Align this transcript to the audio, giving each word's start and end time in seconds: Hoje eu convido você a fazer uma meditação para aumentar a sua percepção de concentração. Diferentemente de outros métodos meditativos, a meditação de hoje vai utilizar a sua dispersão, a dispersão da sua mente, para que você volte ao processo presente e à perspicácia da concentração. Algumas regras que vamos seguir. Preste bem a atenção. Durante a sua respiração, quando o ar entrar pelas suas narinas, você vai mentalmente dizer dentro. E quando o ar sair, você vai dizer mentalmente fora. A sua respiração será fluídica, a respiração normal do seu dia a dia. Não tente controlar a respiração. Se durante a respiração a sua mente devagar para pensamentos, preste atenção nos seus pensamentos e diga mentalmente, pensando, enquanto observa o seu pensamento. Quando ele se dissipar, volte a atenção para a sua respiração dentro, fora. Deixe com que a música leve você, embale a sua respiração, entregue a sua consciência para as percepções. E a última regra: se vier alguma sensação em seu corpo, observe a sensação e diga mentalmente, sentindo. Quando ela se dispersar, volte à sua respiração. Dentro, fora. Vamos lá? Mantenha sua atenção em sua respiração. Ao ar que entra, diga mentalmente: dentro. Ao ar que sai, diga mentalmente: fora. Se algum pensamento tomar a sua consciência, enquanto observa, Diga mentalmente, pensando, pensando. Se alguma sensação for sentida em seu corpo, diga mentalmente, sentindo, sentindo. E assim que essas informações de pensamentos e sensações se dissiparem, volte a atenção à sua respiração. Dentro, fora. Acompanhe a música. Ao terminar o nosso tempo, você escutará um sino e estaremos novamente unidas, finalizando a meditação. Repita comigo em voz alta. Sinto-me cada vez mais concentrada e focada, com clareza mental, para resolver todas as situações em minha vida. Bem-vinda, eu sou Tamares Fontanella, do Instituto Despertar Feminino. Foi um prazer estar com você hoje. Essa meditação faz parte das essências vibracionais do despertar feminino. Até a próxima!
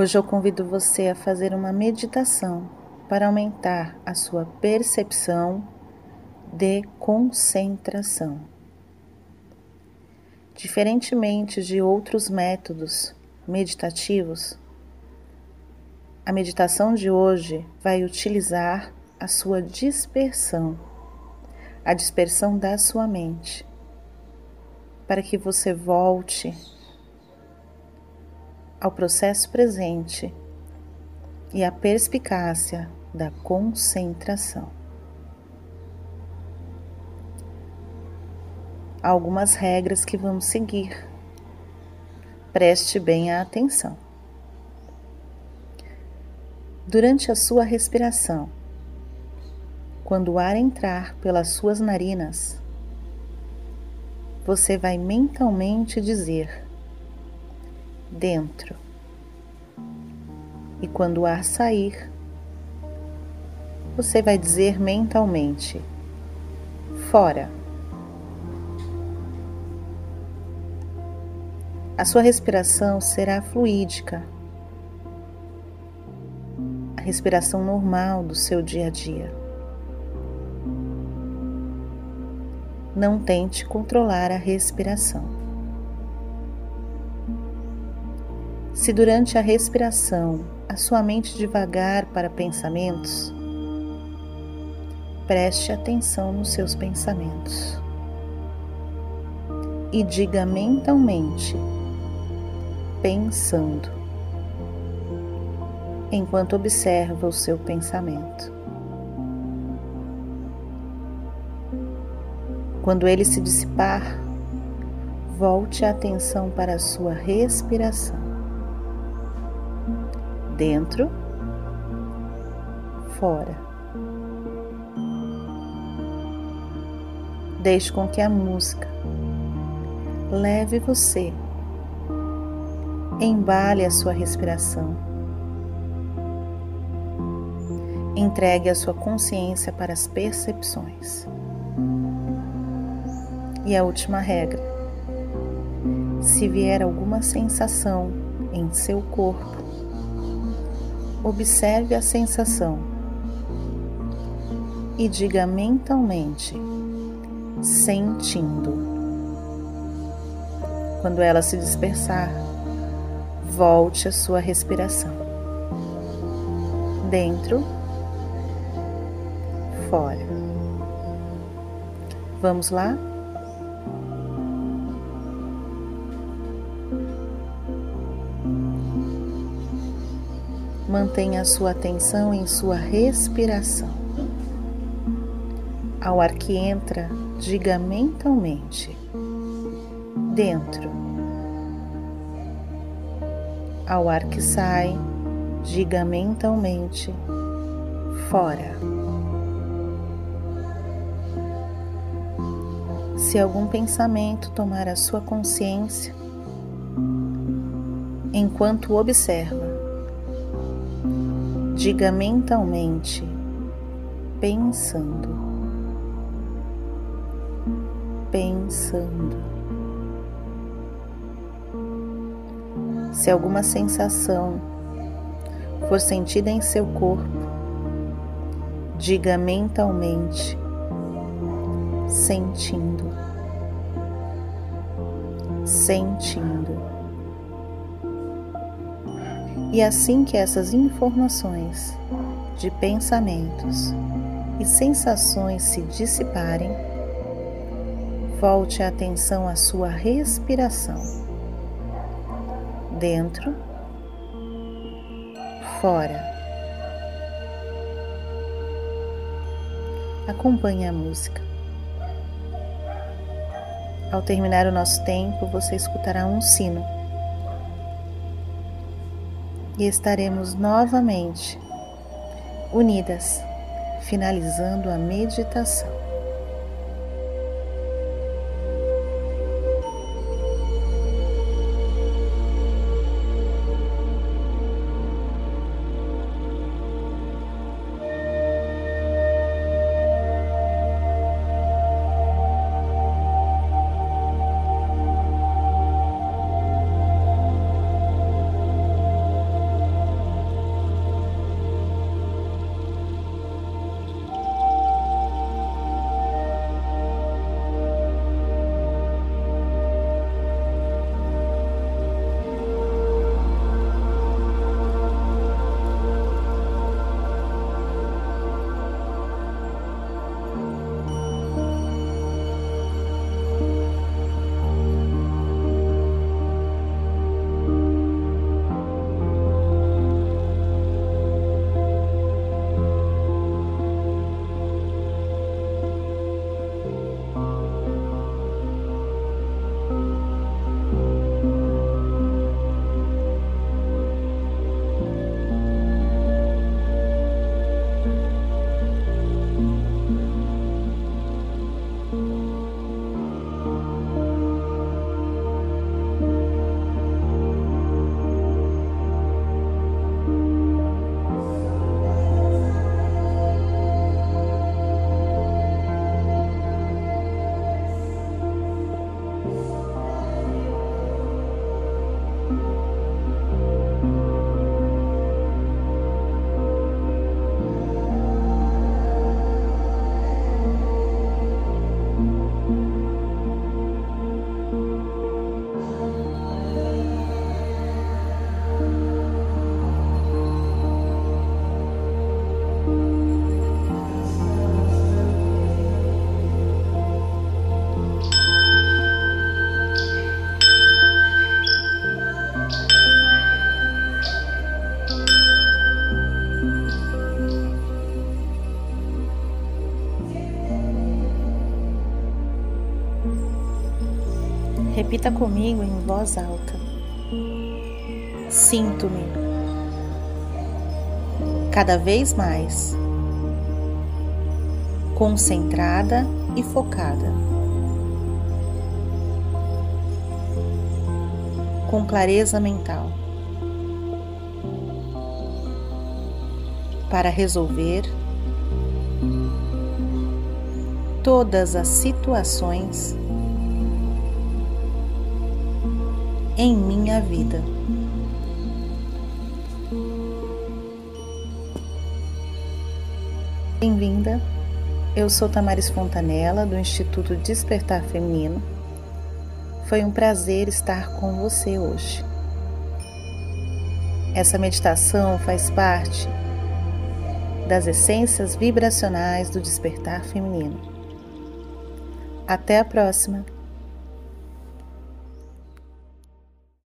Hoje 0.00 0.16
eu 0.16 0.22
convido 0.22 0.64
você 0.64 1.08
a 1.08 1.14
fazer 1.16 1.52
uma 1.52 1.72
meditação 1.72 2.70
para 3.08 3.26
aumentar 3.26 3.98
a 4.06 4.14
sua 4.14 4.46
percepção 4.60 5.66
de 6.52 6.82
concentração. 7.00 8.40
Diferentemente 10.54 11.64
de 11.64 11.82
outros 11.82 12.30
métodos 12.30 13.12
meditativos, 13.44 14.56
a 16.24 16.30
meditação 16.30 16.94
de 16.94 17.10
hoje 17.10 17.66
vai 17.82 18.04
utilizar 18.04 18.94
a 19.18 19.26
sua 19.26 19.60
dispersão, 19.60 20.78
a 21.84 21.92
dispersão 21.92 22.56
da 22.56 22.78
sua 22.78 23.08
mente, 23.08 23.66
para 25.08 25.22
que 25.22 25.36
você 25.36 25.74
volte 25.74 26.54
ao 28.80 28.92
processo 28.92 29.50
presente 29.50 30.32
e 31.52 31.64
à 31.64 31.72
perspicácia 31.72 32.88
da 33.12 33.30
concentração. 33.30 34.70
Algumas 39.02 39.54
regras 39.54 40.04
que 40.04 40.16
vamos 40.16 40.44
seguir. 40.44 41.08
Preste 42.52 43.00
bem 43.00 43.32
a 43.32 43.42
atenção. 43.42 43.96
Durante 46.86 47.30
a 47.30 47.34
sua 47.34 47.64
respiração, 47.64 48.48
quando 50.04 50.32
o 50.32 50.38
ar 50.38 50.56
entrar 50.56 51.14
pelas 51.16 51.48
suas 51.48 51.80
narinas, 51.80 52.60
você 54.46 54.78
vai 54.78 54.96
mentalmente 54.96 56.00
dizer 56.00 56.67
dentro. 58.10 58.74
E 60.80 60.86
quando 60.86 61.18
o 61.18 61.26
ar 61.26 61.44
sair, 61.44 62.10
você 63.96 64.22
vai 64.22 64.38
dizer 64.38 64.78
mentalmente 64.78 65.82
fora. 67.10 67.50
A 71.96 72.04
sua 72.04 72.22
respiração 72.22 73.00
será 73.00 73.42
fluídica, 73.42 74.22
a 76.96 77.00
respiração 77.00 77.64
normal 77.64 78.22
do 78.22 78.36
seu 78.36 78.62
dia 78.62 78.86
a 78.86 78.90
dia. 78.90 79.34
Não 82.94 83.18
tente 83.18 83.66
controlar 83.66 84.30
a 84.30 84.36
respiração. 84.36 85.37
Se 88.78 88.92
durante 88.92 89.36
a 89.36 89.40
respiração 89.40 90.44
a 90.68 90.76
sua 90.76 91.02
mente 91.02 91.36
devagar 91.36 92.06
para 92.06 92.30
pensamentos, 92.30 93.34
preste 95.26 95.72
atenção 95.72 96.32
nos 96.32 96.52
seus 96.52 96.76
pensamentos 96.76 97.76
e 99.92 100.04
diga 100.04 100.46
mentalmente, 100.46 101.56
pensando, 103.02 103.90
enquanto 106.12 106.54
observa 106.54 107.26
o 107.26 107.32
seu 107.32 107.58
pensamento. 107.58 108.52
Quando 112.80 113.08
ele 113.08 113.24
se 113.24 113.40
dissipar, 113.40 114.20
volte 115.36 115.84
a 115.84 115.90
atenção 115.90 116.48
para 116.48 116.74
a 116.74 116.78
sua 116.78 117.12
respiração 117.12 118.27
dentro, 120.58 121.08
fora. 123.20 123.56
Deixe 127.62 127.92
com 127.92 128.08
que 128.08 128.20
a 128.20 128.28
música 128.28 128.88
leve 130.32 130.80
você, 130.80 131.32
embale 133.20 133.84
a 133.84 133.90
sua 133.90 134.12
respiração, 134.12 134.96
entregue 138.16 138.68
a 138.68 138.74
sua 138.74 138.94
consciência 138.94 139.72
para 139.72 139.92
as 139.92 140.08
percepções. 140.08 141.24
E 143.64 143.76
a 143.76 143.84
última 143.84 144.18
regra: 144.18 144.62
se 146.20 146.48
vier 146.48 146.82
alguma 146.82 147.22
sensação 147.22 148.10
em 148.52 148.72
seu 148.72 149.00
corpo, 149.02 149.67
observe 151.22 151.94
a 151.94 152.02
sensação 152.02 152.78
e 154.98 155.08
diga 155.08 155.46
mentalmente, 155.46 156.54
sentindo. 157.62 158.76
Quando 161.00 161.22
ela 161.22 161.40
se 161.40 161.56
dispersar, 161.56 162.30
volte 163.50 164.08
à 164.08 164.12
sua 164.12 164.40
respiração. 164.40 165.12
Dentro, 167.08 167.64
fora. 169.88 170.26
Vamos 172.40 172.70
lá? 172.70 173.07
Mantenha 180.88 181.44
sua 181.44 181.72
atenção 181.72 182.32
em 182.32 182.46
sua 182.46 182.76
respiração. 182.76 183.90
Ao 186.00 186.18
ar 186.18 186.32
que 186.32 186.56
entra, 186.56 187.10
diga 187.38 187.78
mentalmente: 187.78 188.96
dentro. 190.34 190.90
Ao 193.86 194.08
ar 194.08 194.24
que 194.24 194.40
sai, 194.40 194.96
diga 195.62 196.06
mentalmente: 196.06 197.14
fora. 198.30 198.78
Se 203.18 203.38
algum 203.38 203.66
pensamento 203.66 204.50
tomar 204.52 204.88
a 204.88 204.96
sua 204.96 205.20
consciência, 205.20 206.14
enquanto 208.32 208.94
observa, 208.94 209.67
Diga 211.78 212.10
mentalmente, 212.10 213.24
pensando, 214.40 215.28
pensando. 218.32 219.36
Se 223.12 223.30
alguma 223.30 223.62
sensação 223.62 224.60
for 225.88 226.00
sentida 226.00 226.50
em 226.50 226.60
seu 226.60 226.84
corpo, 226.84 227.22
diga 228.98 229.38
mentalmente, 229.38 230.58
sentindo, 232.08 233.04
sentindo. 235.64 236.97
E 239.70 239.82
assim 239.82 240.24
que 240.24 240.36
essas 240.36 240.72
informações 240.72 241.94
de 242.56 242.70
pensamentos 242.70 243.92
e 244.58 244.64
sensações 244.64 245.62
se 245.62 245.82
dissiparem, 245.82 246.70
volte 248.40 248.82
a 248.82 248.88
atenção 248.88 249.46
à 249.46 249.54
sua 249.54 249.88
respiração. 249.88 250.96
Dentro, 252.98 253.54
fora. 255.82 256.18
Acompanhe 260.26 260.86
a 260.86 260.92
música. 260.92 261.42
Ao 264.10 264.22
terminar 264.22 264.66
o 264.66 264.72
nosso 264.72 265.04
tempo, 265.04 265.46
você 265.46 265.76
escutará 265.76 266.26
um 266.26 266.40
sino 266.40 266.97
e 269.78 269.86
estaremos 269.86 270.54
novamente 270.54 271.58
unidas, 272.72 273.40
finalizando 274.02 274.90
a 274.90 274.98
meditação. 274.98 275.97
Repita 415.08 415.30
comigo 415.30 415.82
em 415.82 416.00
voz 416.06 416.36
alta. 416.36 416.74
Sinto-me 418.50 419.24
cada 421.72 421.96
vez 421.96 422.34
mais 422.34 422.94
concentrada 425.14 426.26
e 426.54 426.62
focada, 426.62 427.32
com 431.90 432.04
clareza 432.04 432.60
mental, 432.60 433.10
para 437.08 437.30
resolver 437.30 438.02
todas 441.24 441.74
as 441.74 441.88
situações 441.88 443.16
em 446.58 446.76
minha 446.76 447.20
vida. 447.20 447.62
Bem-vinda, 453.78 454.42
eu 455.14 455.30
sou 455.30 455.48
Tamares 455.48 455.88
Fontanella, 455.88 456.66
do 456.66 456.76
Instituto 456.76 457.36
Despertar 457.36 458.02
Feminino. 458.02 458.60
Foi 459.86 460.04
um 460.04 460.10
prazer 460.10 460.66
estar 460.66 461.14
com 461.20 461.36
você 461.36 461.78
hoje. 461.78 462.24
Essa 464.34 464.58
meditação 464.58 465.38
faz 465.38 465.70
parte 465.70 466.28
das 467.68 467.86
essências 467.86 468.56
vibracionais 468.56 469.48
do 469.48 469.60
despertar 469.60 470.24
feminino. 470.24 470.80
Até 472.48 472.80
a 472.80 472.84
próxima! 472.84 473.57